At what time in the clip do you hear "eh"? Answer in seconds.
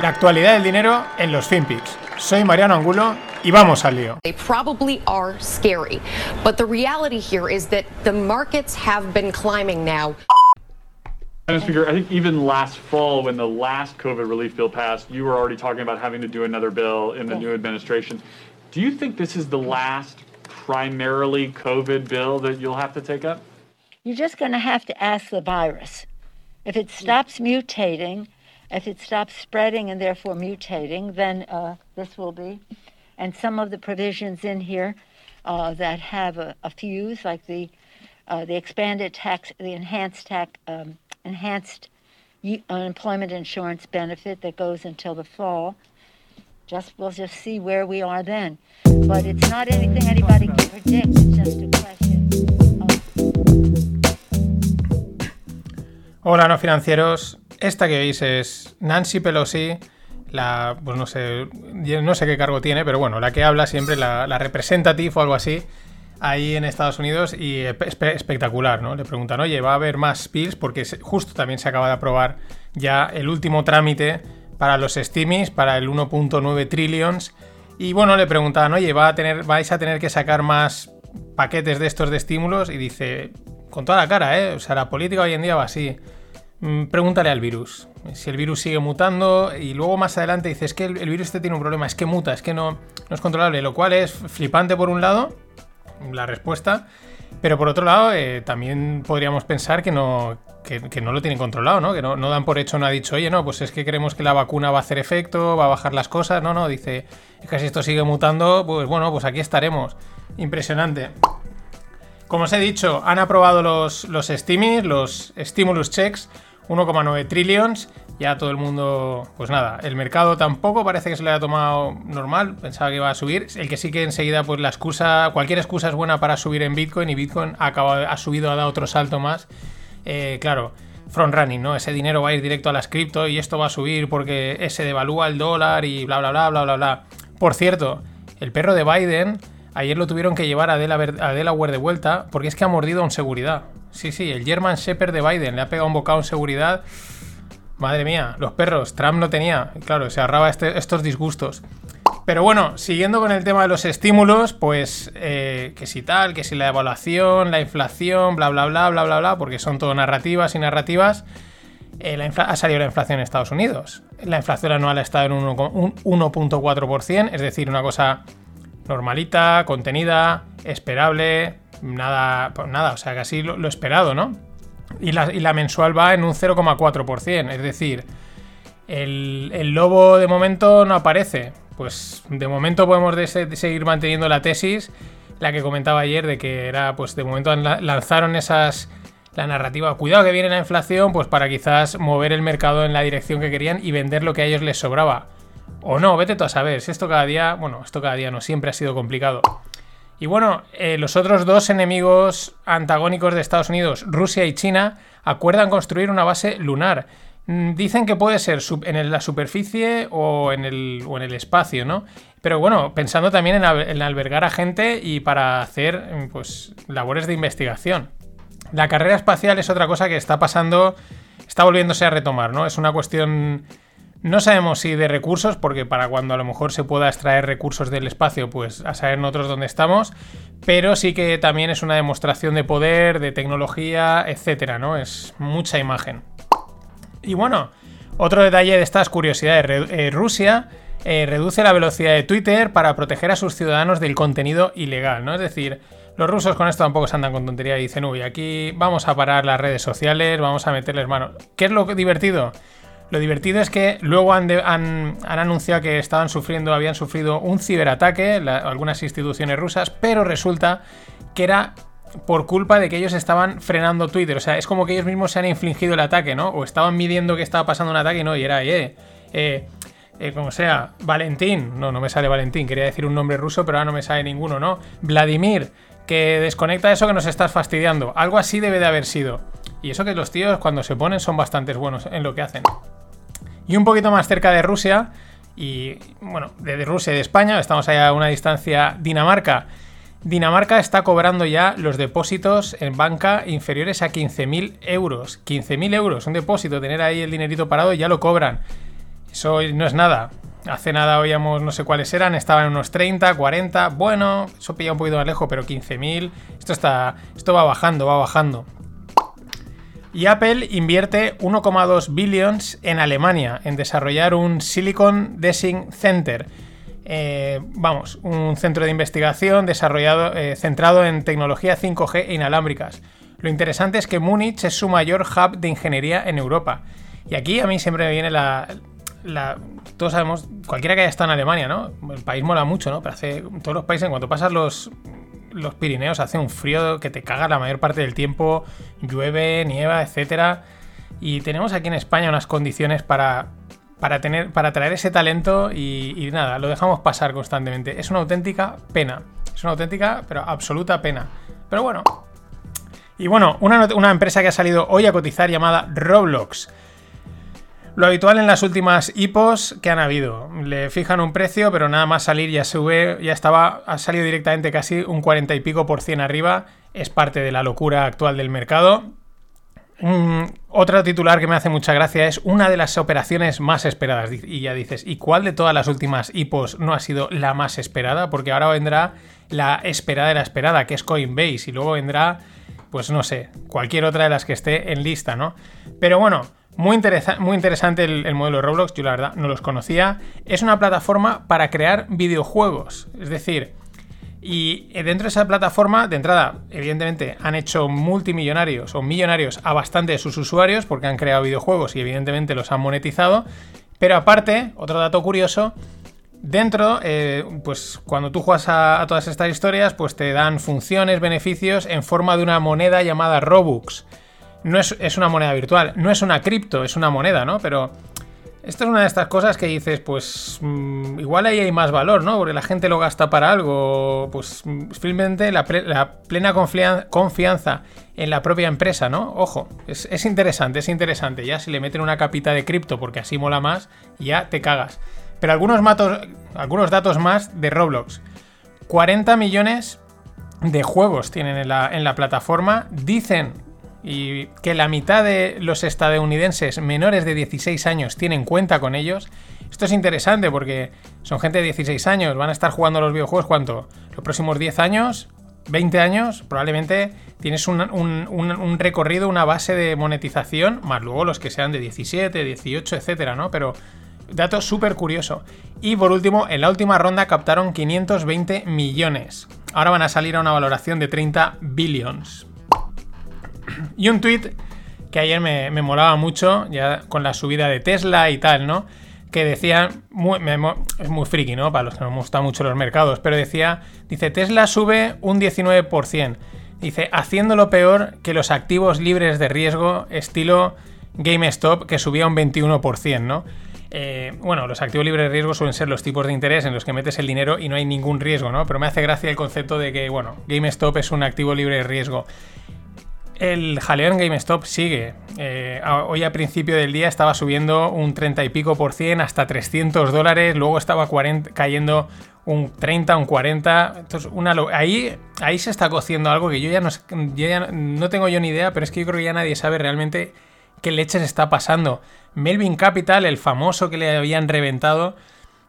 84.38-84.54, 98.12-98.40, 130.04-130.38, 155.14-155.74, 162.00-162.30, 200.74-200.98, 239.90-240.10, 241.04-241.26, 268.62-268.94, 269.32-269.68, 317.04-317.60, 320.34-320.56, 407.02-407.44, 493.90-494.34, 505.36-505.80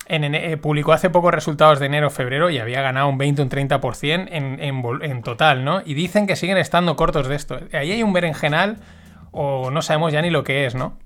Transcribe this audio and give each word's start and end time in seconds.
eh, 0.10 0.58
publicó 0.58 0.92
hace 0.92 1.12
poco 1.12 1.30
resultados 1.30 1.80
de 1.80 1.86
enero-febrero 1.86 2.50
y 2.50 2.58
había 2.58 2.82
ganado 2.82 3.08
un 3.08 3.20
20 3.20 3.44
un 3.44 3.50
30% 3.50 4.28
en, 4.32 4.60
en, 4.60 5.22
total, 5.22 5.63
¿no? 5.63 5.82
Y 5.86 5.94
dicen 5.94 6.25
que 6.25 6.36
siguen 6.36 6.58
estando 6.58 6.96
cortos 6.96 7.28
de 7.28 7.36
esto. 7.36 7.60
Ahí 7.74 7.92
hay 7.92 8.01
un 8.01 8.12
berenjenal 8.12 8.78
o 9.32 9.70
no 9.70 9.84
sabemos 9.84 10.12
ya 10.12 10.24
ni 10.24 10.32
lo 10.32 10.44
que 10.44 10.66
es, 10.66 10.74
¿no? 10.74 10.98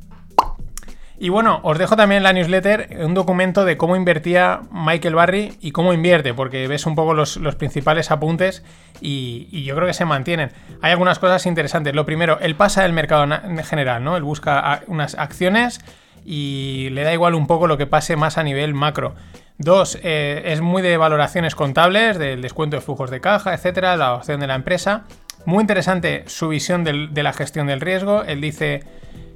Y 1.19 1.29
bueno, 1.29 1.59
os 1.63 1.77
dejo 1.77 1.95
también 1.95 2.17
en 2.17 2.23
la 2.23 2.33
newsletter 2.33 2.97
un 3.01 3.13
documento 3.13 3.65
de 3.65 3.77
cómo 3.77 3.95
invertía 3.95 4.61
Michael 4.71 5.15
Barry 5.15 5.57
y 5.61 5.71
cómo 5.71 5.93
invierte, 5.93 6.33
porque 6.33 6.67
ves 6.67 6.85
un 6.85 6.95
poco 6.95 7.13
los, 7.13 7.37
principales 7.57 8.09
apuntes 8.09 8.63
y, 8.99 9.47
y, 9.51 9.63
yo 9.63 9.75
creo 9.75 9.87
que 9.87 9.93
se 9.93 10.05
mantienen. 10.05 10.51
Hay 10.81 10.91
algunas 10.91 11.19
cosas 11.19 11.45
interesantes. 11.45 11.93
Lo 11.93 12.05
primero, 12.05 12.39
él 12.39 12.55
pasa 12.55 12.83
del 12.83 12.93
mercado 12.93 13.25
en 13.25 13.63
general, 13.63 14.03
¿no? 14.03 14.17
Él 14.17 14.23
busca 14.23 14.81
unas 14.87 15.15
acciones 15.15 15.79
y 16.25 16.89
le 16.91 17.03
da 17.03 17.13
igual 17.13 17.35
un 17.35 17.47
poco 17.47 17.67
lo 17.67 17.77
que 17.77 17.87
pase 17.87 18.15
más 18.15 18.37
a 18.37 18.43
nivel 18.43 18.73
macro. 18.73 19.15
Dos, 19.57 19.99
eh, 20.03 20.41
es 20.45 20.61
muy 20.61 20.81
de 20.81 20.97
valoraciones 20.97 21.55
contables, 21.55 22.17
del 22.17 22.41
descuento 22.41 22.75
de 22.75 22.81
flujos 22.81 23.09
de 23.09 23.21
caja, 23.21 23.53
etcétera, 23.53 23.95
la 23.97 24.15
opción 24.15 24.39
de 24.39 24.47
la 24.47 24.55
empresa. 24.55 25.03
Muy 25.45 25.61
interesante 25.61 26.23
su 26.27 26.49
visión 26.49 26.83
de 26.83 27.23
la 27.23 27.33
gestión 27.33 27.67
del 27.67 27.81
riesgo. 27.81 28.23
Él 28.23 28.41
dice, 28.41 28.83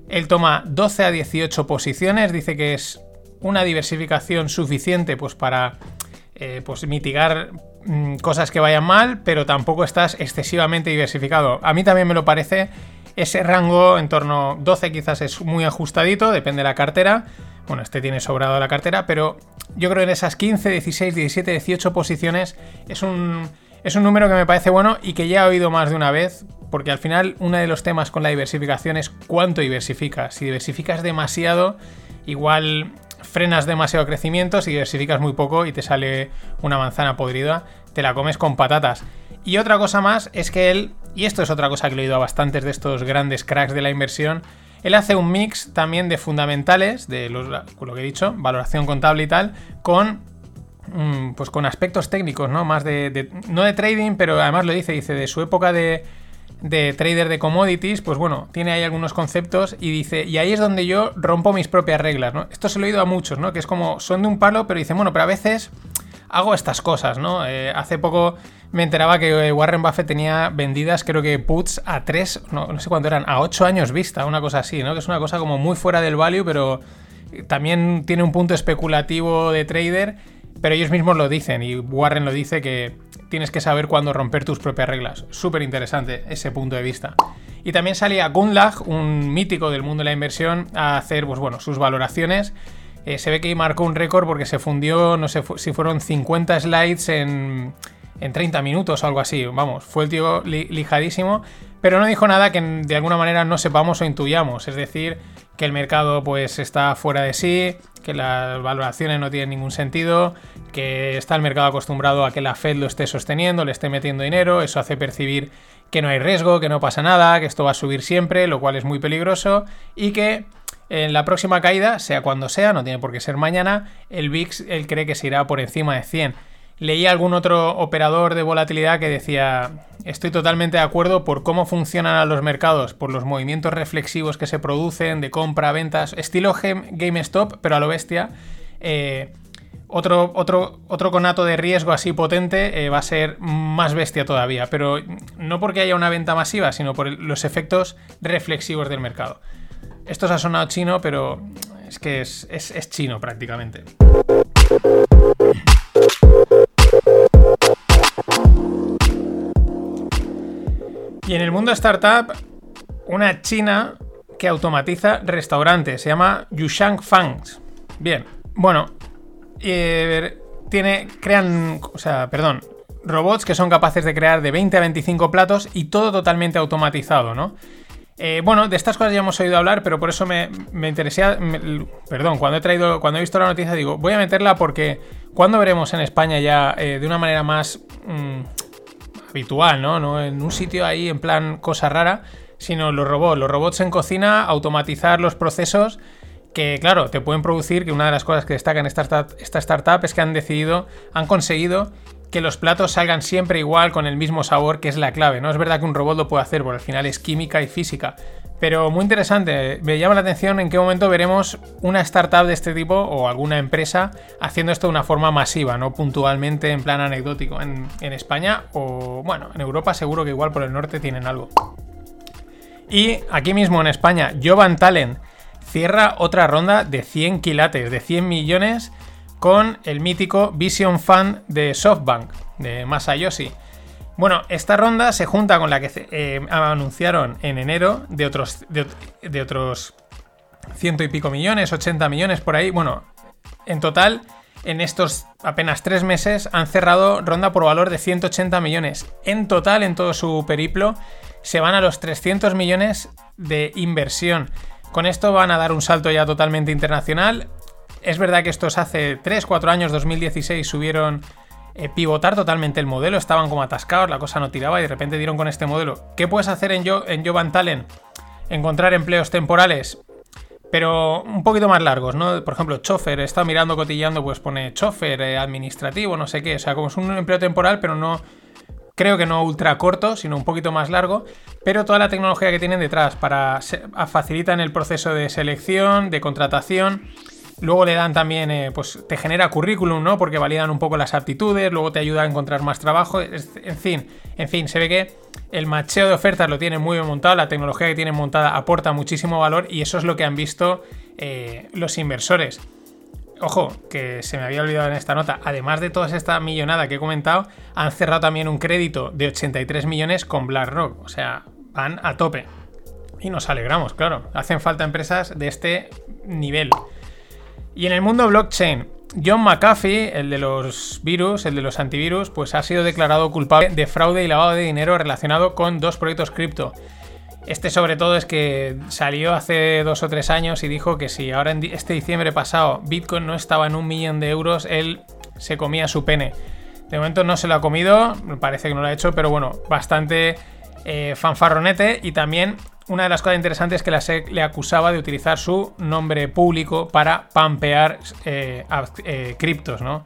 él 0.09 0.27
toma 0.27 0.63
12 0.65 1.03
a 1.03 1.11
18 1.11 1.67
posiciones, 1.67 2.31
dice 2.31 2.55
que 2.55 2.73
es 2.73 3.01
una 3.41 3.63
diversificación 3.63 4.49
suficiente 4.49 5.17
pues, 5.17 5.35
para 5.35 5.77
eh, 6.35 6.61
pues, 6.65 6.87
mitigar 6.87 7.51
mm, 7.85 8.17
cosas 8.17 8.51
que 8.51 8.59
vayan 8.59 8.83
mal, 8.83 9.21
pero 9.23 9.45
tampoco 9.45 9.83
estás 9.83 10.15
excesivamente 10.19 10.89
diversificado. 10.89 11.59
A 11.61 11.73
mí 11.73 11.83
también 11.83 12.07
me 12.07 12.13
lo 12.13 12.25
parece 12.25 12.69
ese 13.17 13.41
rango 13.41 13.97
en 13.97 14.07
torno 14.09 14.57
12 14.61 14.91
quizás 14.91 15.21
es 15.21 15.41
muy 15.41 15.65
ajustadito, 15.65 16.31
depende 16.31 16.59
de 16.59 16.65
la 16.65 16.75
cartera. 16.75 17.25
Bueno, 17.67 17.81
este 17.81 17.99
tiene 17.99 18.21
sobrado 18.21 18.57
la 18.59 18.67
cartera, 18.67 19.05
pero 19.07 19.37
yo 19.75 19.89
creo 19.89 20.01
que 20.01 20.03
en 20.03 20.09
esas 20.11 20.35
15, 20.35 20.69
16, 20.69 21.15
17, 21.15 21.51
18 21.51 21.93
posiciones 21.93 22.55
es 22.87 23.01
un, 23.01 23.49
es 23.83 23.95
un 23.95 24.03
número 24.03 24.29
que 24.29 24.35
me 24.35 24.45
parece 24.45 24.69
bueno 24.69 24.99
y 25.01 25.13
que 25.13 25.27
ya 25.27 25.45
he 25.45 25.49
oído 25.49 25.71
más 25.71 25.89
de 25.89 25.95
una 25.95 26.11
vez, 26.11 26.45
porque 26.69 26.91
al 26.91 26.99
final 26.99 27.35
uno 27.39 27.57
de 27.57 27.65
los 27.65 27.81
temas 27.81 28.11
con 28.11 28.21
la 28.21 28.29
diversificación 28.29 28.97
es 28.97 29.09
cuánto 29.09 29.61
diversificas. 29.61 30.35
Si 30.35 30.45
diversificas 30.45 31.01
demasiado, 31.01 31.77
igual 32.27 32.91
frenas 33.23 33.65
demasiado 33.65 34.05
crecimiento, 34.05 34.61
si 34.61 34.71
diversificas 34.71 35.19
muy 35.19 35.33
poco 35.33 35.65
y 35.65 35.71
te 35.71 35.81
sale 35.81 36.29
una 36.61 36.77
manzana 36.77 37.17
podrida, 37.17 37.65
te 37.93 38.03
la 38.03 38.13
comes 38.13 38.37
con 38.37 38.55
patatas. 38.55 39.03
Y 39.47 39.59
otra 39.59 39.77
cosa 39.77 40.01
más 40.01 40.29
es 40.33 40.51
que 40.51 40.71
él, 40.71 40.91
y 41.15 41.23
esto 41.23 41.41
es 41.41 41.49
otra 41.49 41.69
cosa 41.69 41.87
que 41.87 41.95
he 41.95 41.99
oído 41.99 42.15
a 42.15 42.17
bastantes 42.17 42.65
de 42.65 42.69
estos 42.69 43.03
grandes 43.03 43.45
cracks 43.45 43.73
de 43.73 43.81
la 43.81 43.89
inversión, 43.89 44.41
él 44.83 44.93
hace 44.93 45.15
un 45.15 45.31
mix 45.31 45.71
también 45.73 46.09
de 46.09 46.17
fundamentales, 46.17 47.07
de 47.07 47.29
lo 47.29 47.63
que 47.95 48.01
he 48.01 48.03
dicho, 48.03 48.35
valoración 48.35 48.85
contable 48.85 49.23
y 49.23 49.27
tal, 49.27 49.53
con 49.83 50.19
mm, 50.93 51.35
pues 51.35 51.49
con 51.49 51.65
aspectos 51.65 52.09
técnicos, 52.09 52.49
¿no? 52.49 52.65
Más 52.65 52.83
de, 52.83 53.29
no 53.47 53.63
de 53.63 53.71
trading, 53.71 54.15
pero 54.17 54.37
además 54.37 54.65
lo 54.65 54.73
dice, 54.73 54.91
dice 54.91 55.13
de 55.13 55.27
su 55.27 55.41
época 55.41 55.71
de, 55.71 56.03
de 56.61 56.91
trader 56.91 57.29
de 57.29 57.39
commodities, 57.39 58.01
pues 58.01 58.17
bueno, 58.17 58.49
tiene 58.51 58.73
ahí 58.73 58.83
algunos 58.83 59.13
conceptos 59.13 59.77
y 59.79 59.91
dice, 59.91 60.25
y 60.25 60.39
ahí 60.39 60.51
es 60.51 60.59
donde 60.59 60.85
yo 60.85 61.13
rompo 61.15 61.53
mis 61.53 61.69
propias 61.69 62.01
reglas, 62.01 62.33
¿no? 62.33 62.47
Esto 62.51 62.67
se 62.67 62.79
lo 62.79 62.85
he 62.85 62.89
oído 62.89 62.99
a 62.99 63.05
muchos, 63.05 63.39
¿no? 63.39 63.53
Que 63.53 63.59
es 63.59 63.65
como, 63.65 64.01
son 64.01 64.23
de 64.23 64.27
un 64.27 64.39
palo, 64.39 64.67
pero 64.67 64.77
dicen, 64.77 64.97
bueno, 64.97 65.13
pero 65.13 65.23
a 65.23 65.27
veces 65.27 65.71
hago 66.29 66.53
estas 66.53 66.81
cosas, 66.81 67.17
¿no? 67.17 67.45
Eh, 67.45 67.71
hace 67.71 67.97
poco 67.97 68.35
me 68.71 68.83
enteraba 68.83 69.19
que 69.19 69.47
eh, 69.47 69.51
Warren 69.51 69.81
Buffett 69.81 70.07
tenía 70.07 70.49
vendidas, 70.49 71.03
creo 71.03 71.21
que 71.21 71.39
puts 71.39 71.81
a 71.85 72.03
3, 72.03 72.43
no, 72.51 72.79
sé 72.79 72.89
cuánto 72.89 73.07
eran, 73.07 73.23
a 73.27 73.39
8 73.39 73.65
años 73.65 73.91
vista, 73.91 74.25
una 74.25 74.41
cosa 74.41 74.59
así, 74.59 74.83
¿no? 74.83 74.93
Que 74.93 74.99
es 74.99 75.07
una 75.07 75.19
cosa 75.19 75.39
como 75.39 75.57
muy 75.57 75.75
fuera 75.75 76.01
del 76.01 76.15
value, 76.15 76.43
pero 76.43 76.81
también 77.47 78.03
tiene 78.05 78.23
un 78.23 78.31
punto 78.31 78.53
especulativo 78.53 79.51
de 79.51 79.65
trader, 79.65 80.15
pero 80.61 80.75
ellos 80.75 80.89
mismos 80.89 81.17
lo 81.17 81.29
dicen 81.29 81.63
y 81.63 81.75
Warren 81.75 82.25
lo 82.25 82.31
dice 82.31 82.61
que 82.61 82.97
tienes 83.29 83.51
que 83.51 83.61
saber 83.61 83.87
cuándo 83.87 84.13
romper 84.13 84.45
tus 84.45 84.59
propias 84.59 84.89
reglas. 84.89 85.25
Súper 85.29 85.61
interesante 85.61 86.23
ese 86.29 86.51
punto 86.51 86.75
de 86.75 86.81
vista. 86.81 87.15
Y 87.63 87.71
también 87.71 87.95
salía 87.95 88.27
Gunlag, 88.29 88.87
un 88.87 89.33
mítico 89.33 89.69
del 89.69 89.83
mundo 89.83 90.01
de 90.01 90.05
la 90.05 90.13
inversión, 90.13 90.67
a 90.73 90.97
hacer 90.97 91.25
pues, 91.25 91.39
bueno, 91.39 91.59
sus 91.59 91.77
valoraciones. 91.77 92.53
Eh, 93.07 93.19
se 93.19 93.31
ve 93.31 93.39
que 93.39 93.55
marcó 93.55 93.85
un 93.85 93.95
récord 93.95 94.27
porque 94.27 94.45
se 94.45 94.59
fundió, 94.59 95.15
no 95.15 95.29
sé 95.29 95.41
si 95.55 95.71
fueron 95.71 96.01
50 96.01 96.59
slides 96.59 97.07
en, 97.07 97.73
en 98.19 98.33
30 98.33 98.61
minutos 98.61 99.01
o 99.01 99.07
algo 99.07 99.21
así. 99.21 99.45
Vamos, 99.45 99.85
fue 99.85 100.03
el 100.03 100.09
tío 100.09 100.41
lijadísimo, 100.43 101.41
pero 101.79 102.01
no 102.01 102.05
dijo 102.05 102.27
nada 102.27 102.51
que 102.51 102.59
de 102.59 102.95
alguna 102.97 103.15
manera 103.15 103.45
no 103.45 103.57
sepamos 103.57 104.01
o 104.01 104.05
intuyamos. 104.05 104.67
Es 104.67 104.75
decir, 104.75 105.19
que 105.55 105.63
el 105.63 105.71
mercado 105.71 106.21
pues 106.21 106.59
está 106.59 106.95
fuera 106.95 107.21
de 107.21 107.33
sí, 107.33 107.77
que 108.03 108.13
las 108.13 108.61
valoraciones 108.61 109.21
no 109.21 109.31
tienen 109.31 109.51
ningún 109.51 109.71
sentido, 109.71 110.35
que 110.73 111.15
está 111.15 111.37
el 111.37 111.41
mercado 111.41 111.67
acostumbrado 111.67 112.25
a 112.25 112.31
que 112.31 112.41
la 112.41 112.55
Fed 112.55 112.75
lo 112.75 112.87
esté 112.87 113.07
sosteniendo, 113.07 113.63
le 113.63 113.71
esté 113.71 113.87
metiendo 113.87 114.25
dinero, 114.25 114.61
eso 114.61 114.81
hace 114.81 114.97
percibir 114.97 115.49
que 115.91 116.01
no 116.01 116.09
hay 116.09 116.19
riesgo, 116.19 116.59
que 116.59 116.67
no 116.67 116.81
pasa 116.81 117.03
nada, 117.03 117.39
que 117.39 117.45
esto 117.45 117.63
va 117.63 117.71
a 117.71 117.73
subir 117.73 118.01
siempre, 118.01 118.47
lo 118.47 118.59
cual 118.59 118.75
es 118.75 118.83
muy 118.83 118.99
peligroso, 118.99 119.63
y 119.95 120.11
que 120.11 120.43
en 120.89 121.13
la 121.13 121.25
próxima 121.25 121.61
caída, 121.61 121.99
sea 121.99 122.21
cuando 122.21 122.49
sea, 122.49 122.73
no 122.73 122.83
tiene 122.83 122.99
por 122.99 123.11
qué 123.11 123.19
ser 123.19 123.37
mañana, 123.37 123.91
el 124.09 124.29
VIX 124.29 124.61
él 124.69 124.87
cree 124.87 125.05
que 125.05 125.15
se 125.15 125.27
irá 125.27 125.47
por 125.47 125.59
encima 125.59 125.95
de 125.95 126.03
100. 126.03 126.35
Leí 126.79 127.07
algún 127.07 127.33
otro 127.33 127.71
operador 127.77 128.35
de 128.35 128.43
volatilidad 128.43 128.99
que 128.99 129.09
decía, 129.09 129.71
estoy 130.05 130.29
totalmente 130.29 130.77
de 130.77 130.83
acuerdo 130.83 131.23
por 131.23 131.41
cómo 131.41 131.65
funcionan 131.65 132.29
los 132.29 132.43
mercados, 132.43 132.93
por 132.93 133.11
los 133.11 133.25
movimientos 133.25 133.73
reflexivos 133.73 134.37
que 134.37 134.45
se 134.45 134.59
producen 134.59 135.19
de 135.19 135.31
compra, 135.31 135.71
ventas, 135.71 136.13
estilo 136.13 136.53
GameStop, 136.53 137.57
pero 137.61 137.77
a 137.77 137.79
lo 137.79 137.87
bestia. 137.87 138.29
Eh, 138.79 139.33
otro, 139.87 140.31
otro, 140.35 140.79
otro 140.87 141.11
conato 141.11 141.45
de 141.45 141.57
riesgo 141.57 141.93
así 141.93 142.13
potente 142.13 142.85
eh, 142.85 142.89
va 142.89 142.99
a 142.99 143.03
ser 143.03 143.37
más 143.39 143.93
bestia 143.93 144.25
todavía, 144.25 144.67
pero 144.69 144.99
no 145.37 145.59
porque 145.59 145.79
haya 145.79 145.95
una 145.95 146.09
venta 146.09 146.35
masiva, 146.35 146.73
sino 146.73 146.93
por 146.93 147.07
los 147.07 147.43
efectos 147.43 147.95
reflexivos 148.21 148.89
del 148.89 148.99
mercado. 148.99 149.39
Esto 150.07 150.27
se 150.27 150.33
ha 150.33 150.37
sonado 150.37 150.67
chino, 150.67 151.01
pero 151.01 151.41
es 151.87 151.99
que 151.99 152.21
es, 152.21 152.47
es 152.49 152.89
chino 152.89 153.19
prácticamente. 153.19 153.83
Y 161.27 161.35
en 161.35 161.41
el 161.41 161.51
mundo 161.51 161.71
startup, 161.73 162.33
una 163.07 163.41
china 163.41 163.95
que 164.39 164.47
automatiza 164.47 165.19
restaurantes, 165.25 166.01
se 166.01 166.09
llama 166.09 166.47
Yushang 166.51 167.01
Fangs. 167.01 167.59
Bien, 167.99 168.23
bueno, 168.55 168.85
eh, 169.59 170.39
tiene, 170.69 171.07
crean, 171.19 171.81
o 171.81 171.97
sea, 171.97 172.29
perdón, 172.29 172.61
robots 173.03 173.43
que 173.43 173.55
son 173.55 173.69
capaces 173.69 174.05
de 174.05 174.13
crear 174.13 174.41
de 174.41 174.51
20 174.51 174.77
a 174.77 174.79
25 174.79 175.31
platos 175.31 175.69
y 175.73 175.85
todo 175.85 176.11
totalmente 176.11 176.57
automatizado, 176.59 177.35
¿no? 177.35 177.55
Eh, 178.19 178.41
bueno, 178.43 178.67
de 178.67 178.75
estas 178.75 178.97
cosas 178.97 179.13
ya 179.13 179.19
hemos 179.19 179.39
oído 179.39 179.57
hablar, 179.57 179.83
pero 179.83 179.99
por 179.99 180.09
eso 180.09 180.25
me, 180.25 180.49
me 180.71 180.89
interesé. 180.89 181.23
perdón, 182.09 182.39
cuando 182.39 182.57
he 182.57 182.61
traído, 182.61 182.99
cuando 182.99 183.19
he 183.19 183.21
visto 183.21 183.37
la 183.37 183.45
noticia, 183.45 183.73
digo, 183.73 183.97
voy 183.97 184.13
a 184.13 184.17
meterla 184.17 184.55
porque 184.55 184.99
cuando 185.35 185.59
veremos 185.59 185.93
en 185.93 186.01
España 186.01 186.39
ya 186.39 186.73
eh, 186.77 186.97
de 186.99 187.05
una 187.05 187.19
manera 187.19 187.43
más 187.43 187.79
mm, 188.07 188.41
habitual, 189.29 189.81
¿no? 189.83 189.99
¿no? 189.99 190.23
En 190.23 190.41
un 190.41 190.51
sitio 190.51 190.83
ahí 190.83 191.09
en 191.09 191.19
plan 191.19 191.57
cosa 191.57 191.89
rara, 191.89 192.23
sino 192.57 192.91
los 192.91 193.07
robots. 193.07 193.37
Los 193.37 193.51
robots 193.51 193.79
en 193.81 193.91
cocina, 193.91 194.43
automatizar 194.45 195.21
los 195.21 195.35
procesos 195.35 195.99
que, 196.55 196.79
claro, 196.81 197.11
te 197.11 197.21
pueden 197.21 197.43
producir, 197.43 197.85
que 197.85 197.91
una 197.91 198.07
de 198.07 198.11
las 198.11 198.23
cosas 198.23 198.45
que 198.45 198.53
destaca 198.53 198.79
en 198.79 198.87
esta, 198.87 199.27
esta 199.37 199.59
startup 199.59 200.03
es 200.03 200.15
que 200.15 200.21
han 200.21 200.33
decidido, 200.33 200.87
han 201.13 201.27
conseguido 201.27 201.91
que 202.31 202.41
los 202.41 202.57
platos 202.57 202.91
salgan 202.91 203.21
siempre 203.21 203.59
igual 203.59 203.91
con 203.91 204.05
el 204.05 204.17
mismo 204.17 204.43
sabor, 204.43 204.79
que 204.79 204.89
es 204.89 204.97
la 204.97 205.11
clave. 205.11 205.41
No 205.41 205.49
es 205.49 205.57
verdad 205.57 205.79
que 205.79 205.85
un 205.85 205.95
robot 205.95 206.17
lo 206.17 206.27
pueda 206.27 206.43
hacer, 206.43 206.63
porque 206.63 206.75
al 206.75 206.81
final 206.81 207.05
es 207.05 207.19
química 207.19 207.61
y 207.61 207.67
física. 207.67 208.15
Pero 208.59 208.89
muy 208.89 209.03
interesante, 209.03 209.79
me 209.83 209.99
llama 209.99 210.15
la 210.15 210.21
atención 210.21 210.59
en 210.59 210.69
qué 210.69 210.79
momento 210.79 211.09
veremos 211.09 211.59
una 211.81 212.01
startup 212.01 212.47
de 212.47 212.53
este 212.53 212.73
tipo 212.73 212.95
o 212.95 213.27
alguna 213.27 213.59
empresa 213.59 214.11
haciendo 214.41 214.71
esto 214.71 214.87
de 214.87 214.91
una 214.91 215.03
forma 215.03 215.29
masiva, 215.31 215.77
no 215.77 215.93
puntualmente 215.93 216.71
en 216.71 216.81
plan 216.81 216.99
anecdótico. 216.99 217.61
En, 217.61 217.87
España 218.01 218.63
o, 218.73 219.21
bueno, 219.23 219.49
en 219.53 219.61
Europa 219.61 219.93
seguro 219.93 220.23
que 220.23 220.31
igual 220.31 220.51
por 220.51 220.63
el 220.63 220.73
norte 220.73 220.99
tienen 220.99 221.27
algo. 221.27 221.49
Y 222.89 223.19
aquí 223.29 223.53
mismo 223.53 223.79
en 223.79 223.87
España, 223.87 224.33
Jovan 224.43 224.75
Talent 224.75 225.19
cierra 225.63 226.15
otra 226.17 226.47
ronda 226.47 226.83
de 226.83 227.03
100 227.03 227.41
quilates, 227.41 227.91
de 227.91 227.99
100 227.99 228.27
millones 228.27 228.91
con 229.39 229.77
el 229.83 229.99
mítico 229.99 230.51
Vision 230.51 230.99
Fund 230.99 231.43
de 231.47 231.73
SoftBank, 231.73 232.31
de 232.57 232.85
Masayoshi. 232.85 233.51
Bueno, 234.17 234.41
esta 234.49 234.77
ronda 234.77 235.11
se 235.13 235.27
junta 235.27 235.59
con 235.59 235.69
la 235.69 235.79
que 235.79 236.07
eh, 236.11 236.45
anunciaron 236.49 237.37
en 237.43 237.59
enero 237.59 238.05
de 238.09 238.25
otros, 238.25 238.65
de, 238.69 239.41
otros 239.41 239.93
ciento 240.75 241.03
y 241.03 241.07
pico 241.07 241.29
millones, 241.29 241.71
80 241.71 242.09
millones 242.09 242.41
por 242.41 242.55
ahí. 242.55 242.71
Bueno, 242.71 243.03
en 243.67 243.79
total, 243.79 244.21
en 244.63 244.81
estos 244.81 245.27
apenas 245.43 245.83
tres 245.83 246.03
meses 246.03 246.49
han 246.51 246.65
cerrado 246.65 247.21
ronda 247.21 247.51
por 247.51 247.63
valor 247.63 247.91
de 247.91 247.99
180 247.99 248.59
millones. 248.59 249.05
En 249.23 249.47
total, 249.47 249.83
en 249.83 249.93
todo 249.93 250.15
su 250.15 250.45
periplo, 250.47 250.95
se 251.43 251.59
van 251.59 251.75
a 251.75 251.81
los 251.81 251.99
300 251.99 252.55
millones 252.55 253.09
de 253.37 253.71
inversión. 253.75 254.49
Con 254.91 255.05
esto 255.05 255.31
van 255.31 255.51
a 255.51 255.57
dar 255.57 255.71
un 255.71 255.83
salto 255.83 256.09
ya 256.09 256.25
totalmente 256.25 256.71
internacional. 256.71 257.49
Es 258.01 258.17
verdad 258.17 258.43
que 258.43 258.49
estos 258.49 258.77
hace 258.77 259.19
3-4 259.21 259.69
años, 259.69 259.91
2016, 259.91 260.67
subieron 260.67 261.21
eh, 261.79 261.89
pivotar 261.89 262.35
totalmente 262.35 262.79
el 262.79 262.87
modelo, 262.87 263.17
estaban 263.17 263.49
como 263.49 263.61
atascados, 263.61 264.09
la 264.09 264.17
cosa 264.17 264.39
no 264.39 264.49
tiraba 264.49 264.79
y 264.79 264.81
de 264.81 264.87
repente 264.87 265.17
dieron 265.17 265.37
con 265.37 265.47
este 265.47 265.67
modelo. 265.67 266.15
¿Qué 266.15 266.27
puedes 266.27 266.47
hacer 266.47 266.71
en, 266.71 266.83
Yo, 266.83 267.03
en? 267.07 267.85
Encontrar 268.49 268.95
empleos 268.95 269.29
temporales, 269.29 269.99
pero 270.71 271.21
un 271.21 271.43
poquito 271.43 271.69
más 271.69 271.81
largos, 271.83 272.15
¿no? 272.15 272.43
Por 272.43 272.55
ejemplo, 272.55 272.77
chofer, 272.77 273.19
estado 273.19 273.45
mirando, 273.45 273.75
cotillando, 273.75 274.23
pues 274.23 274.39
pone 274.39 274.73
chofer, 274.73 275.21
eh, 275.21 275.37
administrativo, 275.37 276.17
no 276.17 276.25
sé 276.25 276.41
qué, 276.41 276.55
o 276.55 276.59
sea, 276.59 276.73
como 276.73 276.87
es 276.87 276.97
un 276.97 277.15
empleo 277.15 277.37
temporal, 277.37 277.79
pero 277.79 277.93
no, 277.93 278.21
creo 278.95 279.15
que 279.15 279.27
no 279.27 279.43
ultra 279.43 279.77
corto, 279.77 280.15
sino 280.15 280.35
un 280.35 280.43
poquito 280.43 280.71
más 280.71 280.89
largo, 280.89 281.25
pero 281.63 281.85
toda 281.85 281.99
la 281.99 282.09
tecnología 282.09 282.49
que 282.49 282.57
tienen 282.57 282.79
detrás 282.79 283.15
para 283.15 283.59
facilitar 284.07 284.59
el 284.59 284.71
proceso 284.71 285.13
de 285.13 285.29
selección, 285.29 286.09
de 286.09 286.19
contratación 286.21 287.07
Luego 287.59 287.85
le 287.85 287.95
dan 287.95 288.13
también, 288.13 288.51
eh, 288.51 288.71
pues 288.71 289.03
te 289.07 289.17
genera 289.17 289.49
currículum, 289.49 290.03
¿no? 290.03 290.17
Porque 290.17 290.37
validan 290.37 290.69
un 290.69 290.77
poco 290.77 290.95
las 290.95 291.15
aptitudes, 291.15 291.71
luego 291.71 291.91
te 291.91 291.99
ayuda 291.99 292.21
a 292.21 292.25
encontrar 292.25 292.61
más 292.61 292.79
trabajo. 292.79 293.19
En 293.21 293.77
fin, 293.77 294.07
en 294.37 294.47
fin, 294.47 294.67
se 294.67 294.77
ve 294.77 294.89
que 294.89 295.17
el 295.51 295.65
macheo 295.65 296.07
de 296.07 296.13
ofertas 296.13 296.49
lo 296.49 296.59
tienen 296.59 296.81
muy 296.81 296.97
bien 296.97 297.07
montado, 297.07 297.35
la 297.35 297.47
tecnología 297.47 297.87
que 297.87 297.95
tienen 297.95 298.13
montada 298.13 298.55
aporta 298.55 298.91
muchísimo 298.91 299.39
valor 299.39 299.67
y 299.69 299.81
eso 299.81 299.97
es 299.97 300.03
lo 300.03 300.15
que 300.15 300.23
han 300.23 300.35
visto 300.35 300.83
eh, 301.17 301.69
los 301.73 301.97
inversores. 301.97 302.59
Ojo, 303.39 303.71
que 303.89 304.23
se 304.23 304.37
me 304.37 304.43
había 304.43 304.61
olvidado 304.61 304.89
en 304.89 304.95
esta 304.95 305.13
nota, 305.15 305.39
además 305.43 305.79
de 305.79 305.89
toda 305.89 306.15
esta 306.15 306.39
millonada 306.39 306.87
que 306.87 306.95
he 306.95 306.99
comentado, 306.99 307.47
han 307.75 307.91
cerrado 307.91 308.21
también 308.21 308.47
un 308.47 308.57
crédito 308.57 309.11
de 309.11 309.27
83 309.27 309.85
millones 309.85 310.25
con 310.25 310.47
BlackRock. 310.47 311.03
O 311.03 311.07
sea, 311.07 311.43
van 311.71 311.99
a 312.03 312.17
tope. 312.17 312.45
Y 313.19 313.29
nos 313.29 313.49
alegramos, 313.49 313.93
claro. 313.93 314.29
Hacen 314.33 314.59
falta 314.59 314.83
empresas 314.83 315.37
de 315.37 315.47
este 315.47 315.89
nivel. 316.25 316.69
Y 317.77 317.85
en 317.85 317.93
el 317.93 318.01
mundo 318.01 318.27
blockchain, 318.27 318.87
John 319.23 319.41
McAfee, 319.41 320.17
el 320.17 320.31
de 320.31 320.39
los 320.39 320.99
virus, 321.03 321.45
el 321.45 321.53
de 321.53 321.61
los 321.61 321.79
antivirus, 321.79 322.31
pues 322.31 322.55
ha 322.55 322.63
sido 322.63 322.83
declarado 322.83 323.29
culpable 323.31 323.69
de 323.69 323.85
fraude 323.85 324.23
y 324.23 324.27
lavado 324.27 324.53
de 324.53 324.63
dinero 324.63 324.97
relacionado 324.97 325.53
con 325.53 325.79
dos 325.79 325.97
proyectos 325.97 326.31
cripto. 326.31 326.73
Este 327.45 327.69
sobre 327.69 327.95
todo 327.95 328.17
es 328.17 328.25
que 328.25 328.79
salió 328.89 329.35
hace 329.35 329.83
dos 329.83 330.01
o 330.01 330.09
tres 330.09 330.31
años 330.31 330.63
y 330.63 330.67
dijo 330.67 330.97
que 330.97 331.07
si 331.07 331.31
ahora 331.31 331.51
este 331.51 331.93
diciembre 331.93 332.31
pasado 332.31 332.81
Bitcoin 332.83 333.27
no 333.27 333.35
estaba 333.35 333.67
en 333.67 333.75
un 333.75 333.85
millón 333.85 334.19
de 334.19 334.31
euros, 334.31 334.65
él 334.67 335.01
se 335.37 335.55
comía 335.55 335.87
su 335.87 336.03
pene. 336.03 336.33
De 336.89 336.97
momento 336.97 337.23
no 337.23 337.37
se 337.37 337.47
lo 337.47 337.53
ha 337.53 337.61
comido, 337.61 338.15
parece 338.39 338.69
que 338.69 338.73
no 338.73 338.81
lo 338.81 338.87
ha 338.87 338.93
hecho, 338.93 339.11
pero 339.11 339.29
bueno, 339.29 339.51
bastante 339.69 340.35
eh, 340.83 341.13
fanfarronete 341.15 341.99
y 342.01 342.11
también 342.11 342.57
una 342.87 343.03
de 343.03 343.09
las 343.09 343.21
cosas 343.21 343.35
interesantes 343.35 343.77
es 343.77 343.83
que 343.83 343.91
la 343.91 344.01
SEC 344.01 344.31
le 344.31 344.41
acusaba 344.41 344.91
de 344.91 344.97
utilizar 344.97 345.37
su 345.37 345.73
nombre 345.77 346.27
público 346.27 346.87
para 346.87 347.29
pampear 347.29 347.99
eh, 348.25 348.65
eh, 349.03 349.35
criptos, 349.37 349.81
¿no? 349.81 350.05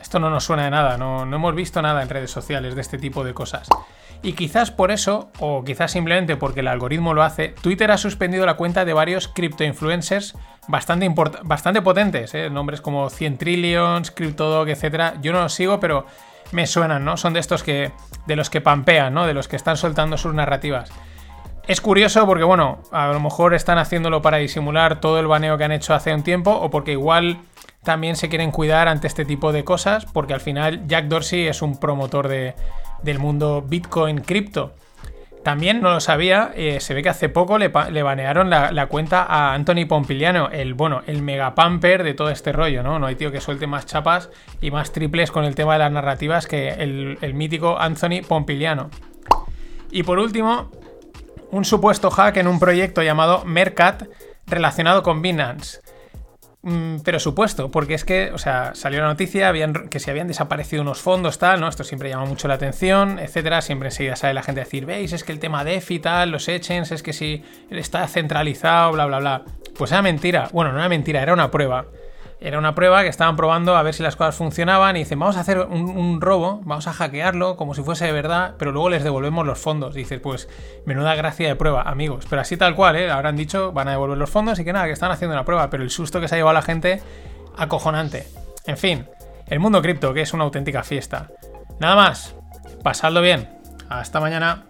Esto 0.00 0.20
no 0.20 0.30
nos 0.30 0.44
suena 0.44 0.64
de 0.64 0.70
nada, 0.70 0.96
no, 0.96 1.26
no 1.26 1.36
hemos 1.36 1.54
visto 1.54 1.82
nada 1.82 2.02
en 2.02 2.08
redes 2.08 2.30
sociales 2.30 2.74
de 2.74 2.80
este 2.80 2.98
tipo 2.98 3.24
de 3.24 3.34
cosas. 3.34 3.68
Y 4.22 4.34
quizás 4.34 4.70
por 4.70 4.90
eso, 4.90 5.30
o 5.38 5.64
quizás 5.64 5.90
simplemente 5.90 6.36
porque 6.36 6.60
el 6.60 6.68
algoritmo 6.68 7.14
lo 7.14 7.22
hace, 7.22 7.48
Twitter 7.48 7.90
ha 7.90 7.96
suspendido 7.96 8.44
la 8.44 8.54
cuenta 8.54 8.84
de 8.84 8.92
varios 8.92 9.28
cripto 9.28 9.64
influencers 9.64 10.36
bastante, 10.68 11.12
bastante 11.42 11.82
potentes, 11.82 12.34
¿eh? 12.34 12.50
nombres 12.50 12.80
como 12.80 13.08
100 13.08 13.38
Trillions, 13.38 14.10
CryptoDog, 14.10 14.68
etc. 14.68 15.14
Yo 15.22 15.32
no 15.32 15.40
los 15.40 15.54
sigo, 15.54 15.80
pero 15.80 16.06
me 16.52 16.66
suenan, 16.66 17.04
¿no? 17.04 17.16
Son 17.16 17.32
de 17.32 17.40
estos 17.40 17.62
que. 17.62 17.92
de 18.26 18.36
los 18.36 18.50
que 18.50 18.60
pampean, 18.60 19.14
¿no? 19.14 19.26
De 19.26 19.34
los 19.34 19.48
que 19.48 19.56
están 19.56 19.76
soltando 19.76 20.18
sus 20.18 20.34
narrativas. 20.34 20.90
Es 21.70 21.80
curioso 21.80 22.26
porque, 22.26 22.42
bueno, 22.42 22.82
a 22.90 23.12
lo 23.12 23.20
mejor 23.20 23.54
están 23.54 23.78
haciéndolo 23.78 24.20
para 24.20 24.38
disimular 24.38 25.00
todo 25.00 25.20
el 25.20 25.28
baneo 25.28 25.56
que 25.56 25.62
han 25.62 25.70
hecho 25.70 25.94
hace 25.94 26.12
un 26.12 26.24
tiempo, 26.24 26.50
o 26.50 26.68
porque 26.68 26.90
igual 26.90 27.38
también 27.84 28.16
se 28.16 28.28
quieren 28.28 28.50
cuidar 28.50 28.88
ante 28.88 29.06
este 29.06 29.24
tipo 29.24 29.52
de 29.52 29.62
cosas, 29.62 30.04
porque 30.06 30.34
al 30.34 30.40
final 30.40 30.88
Jack 30.88 31.04
Dorsey 31.04 31.46
es 31.46 31.62
un 31.62 31.78
promotor 31.78 32.26
de, 32.26 32.56
del 33.04 33.20
mundo 33.20 33.64
Bitcoin 33.64 34.22
cripto. 34.22 34.74
También 35.44 35.80
no 35.80 35.90
lo 35.90 36.00
sabía, 36.00 36.50
eh, 36.56 36.80
se 36.80 36.92
ve 36.92 37.04
que 37.04 37.08
hace 37.08 37.28
poco 37.28 37.56
le, 37.56 37.68
banearon 37.68 38.50
la, 38.50 38.86
cuenta 38.86 39.22
a 39.22 39.54
Anthony 39.54 39.86
Pompiliano, 39.88 40.48
el 40.50 40.74
bueno, 40.74 41.02
el 41.06 41.22
mega 41.22 41.54
pamper 41.54 42.02
de 42.02 42.14
todo 42.14 42.30
este 42.30 42.50
rollo, 42.50 42.82
¿no? 42.82 42.98
No 42.98 43.06
hay 43.06 43.14
tío 43.14 43.30
que 43.30 43.40
suelte 43.40 43.68
más 43.68 43.86
chapas 43.86 44.28
y 44.60 44.72
más 44.72 44.90
triples 44.90 45.30
con 45.30 45.44
el 45.44 45.54
tema 45.54 45.74
de 45.74 45.78
las 45.78 45.92
narrativas 45.92 46.48
que 46.48 46.70
el, 46.70 47.16
el 47.20 47.34
mítico 47.34 47.78
Anthony 47.78 48.22
Pompiliano. 48.26 48.90
Y 49.92 50.02
por 50.02 50.18
último, 50.18 50.70
un 51.50 51.64
supuesto 51.64 52.10
hack 52.10 52.36
en 52.36 52.46
un 52.46 52.58
proyecto 52.58 53.02
llamado 53.02 53.44
Mercat 53.44 54.04
relacionado 54.46 55.02
con 55.02 55.22
Binance. 55.22 55.80
Mm, 56.62 56.96
pero 57.02 57.18
supuesto, 57.18 57.70
porque 57.70 57.94
es 57.94 58.04
que, 58.04 58.32
o 58.32 58.38
sea, 58.38 58.74
salió 58.74 59.00
la 59.00 59.06
noticia 59.06 59.52
que 59.88 59.98
se 59.98 60.10
habían 60.10 60.28
desaparecido 60.28 60.82
unos 60.82 61.00
fondos, 61.00 61.38
tal, 61.38 61.58
¿no? 61.60 61.68
Esto 61.68 61.84
siempre 61.84 62.10
llama 62.10 62.26
mucho 62.26 62.48
la 62.48 62.54
atención, 62.54 63.18
etcétera. 63.18 63.62
Siempre 63.62 63.88
enseguida 63.88 64.16
sale 64.16 64.34
la 64.34 64.42
gente 64.42 64.60
a 64.60 64.64
decir, 64.64 64.84
veis, 64.84 65.12
es 65.12 65.24
que 65.24 65.32
el 65.32 65.38
tema 65.38 65.64
DeFi 65.64 66.00
tal, 66.00 66.30
los 66.30 66.48
exchanges, 66.48 66.92
es 66.92 67.02
que 67.02 67.14
si 67.14 67.42
está 67.70 68.06
centralizado, 68.08 68.92
bla, 68.92 69.06
bla, 69.06 69.20
bla. 69.20 69.42
Pues 69.76 69.90
era 69.92 70.02
mentira. 70.02 70.50
Bueno, 70.52 70.72
no 70.72 70.78
era 70.78 70.88
mentira, 70.90 71.22
era 71.22 71.32
una 71.32 71.50
prueba. 71.50 71.86
Era 72.42 72.58
una 72.58 72.74
prueba 72.74 73.02
que 73.02 73.08
estaban 73.08 73.36
probando 73.36 73.76
a 73.76 73.82
ver 73.82 73.92
si 73.92 74.02
las 74.02 74.16
cosas 74.16 74.34
funcionaban 74.34 74.96
y 74.96 75.00
dicen, 75.00 75.18
vamos 75.18 75.36
a 75.36 75.40
hacer 75.40 75.58
un, 75.58 76.20
robo, 76.22 76.62
vamos 76.64 76.86
a 76.86 76.94
hackearlo 76.94 77.56
como 77.56 77.74
si 77.74 77.82
fuese 77.82 78.06
de 78.06 78.12
verdad, 78.12 78.54
pero 78.58 78.72
luego 78.72 78.88
les 78.88 79.04
devolvemos 79.04 79.46
los 79.46 79.58
fondos. 79.58 79.94
Y 79.94 80.00
dices, 80.00 80.20
pues 80.20 80.48
menuda 80.86 81.14
gracia 81.14 81.48
de 81.48 81.54
prueba, 81.54 81.82
amigos. 81.82 82.24
Pero 82.30 82.40
así 82.40 82.56
tal 82.56 82.74
cual, 82.74 82.96
¿eh? 82.96 83.10
Habrán 83.10 83.36
dicho, 83.36 83.72
van 83.72 83.88
a 83.88 83.90
devolver 83.92 84.16
los 84.16 84.30
fondos 84.30 84.58
y 84.58 84.64
que 84.64 84.72
nada, 84.72 84.86
que 84.86 84.92
están 84.92 85.10
haciendo 85.10 85.34
una 85.34 85.44
prueba, 85.44 85.68
pero 85.68 85.82
el 85.82 85.90
susto 85.90 86.18
que 86.18 86.28
se 86.28 86.36
ha 86.36 86.38
llevado 86.38 86.54
la 86.54 86.62
gente, 86.62 87.02
acojonante. 87.58 88.26
En 88.66 88.78
fin, 88.78 89.06
el 89.46 89.60
mundo 89.60 89.82
cripto, 89.82 90.14
que 90.14 90.22
es 90.22 90.32
una 90.32 90.44
auténtica 90.44 90.82
fiesta. 90.82 91.28
Nada 91.78 91.94
más, 91.94 92.34
pasadlo 92.82 93.20
bien. 93.20 93.50
Hasta 93.90 94.18
mañana. 94.18 94.69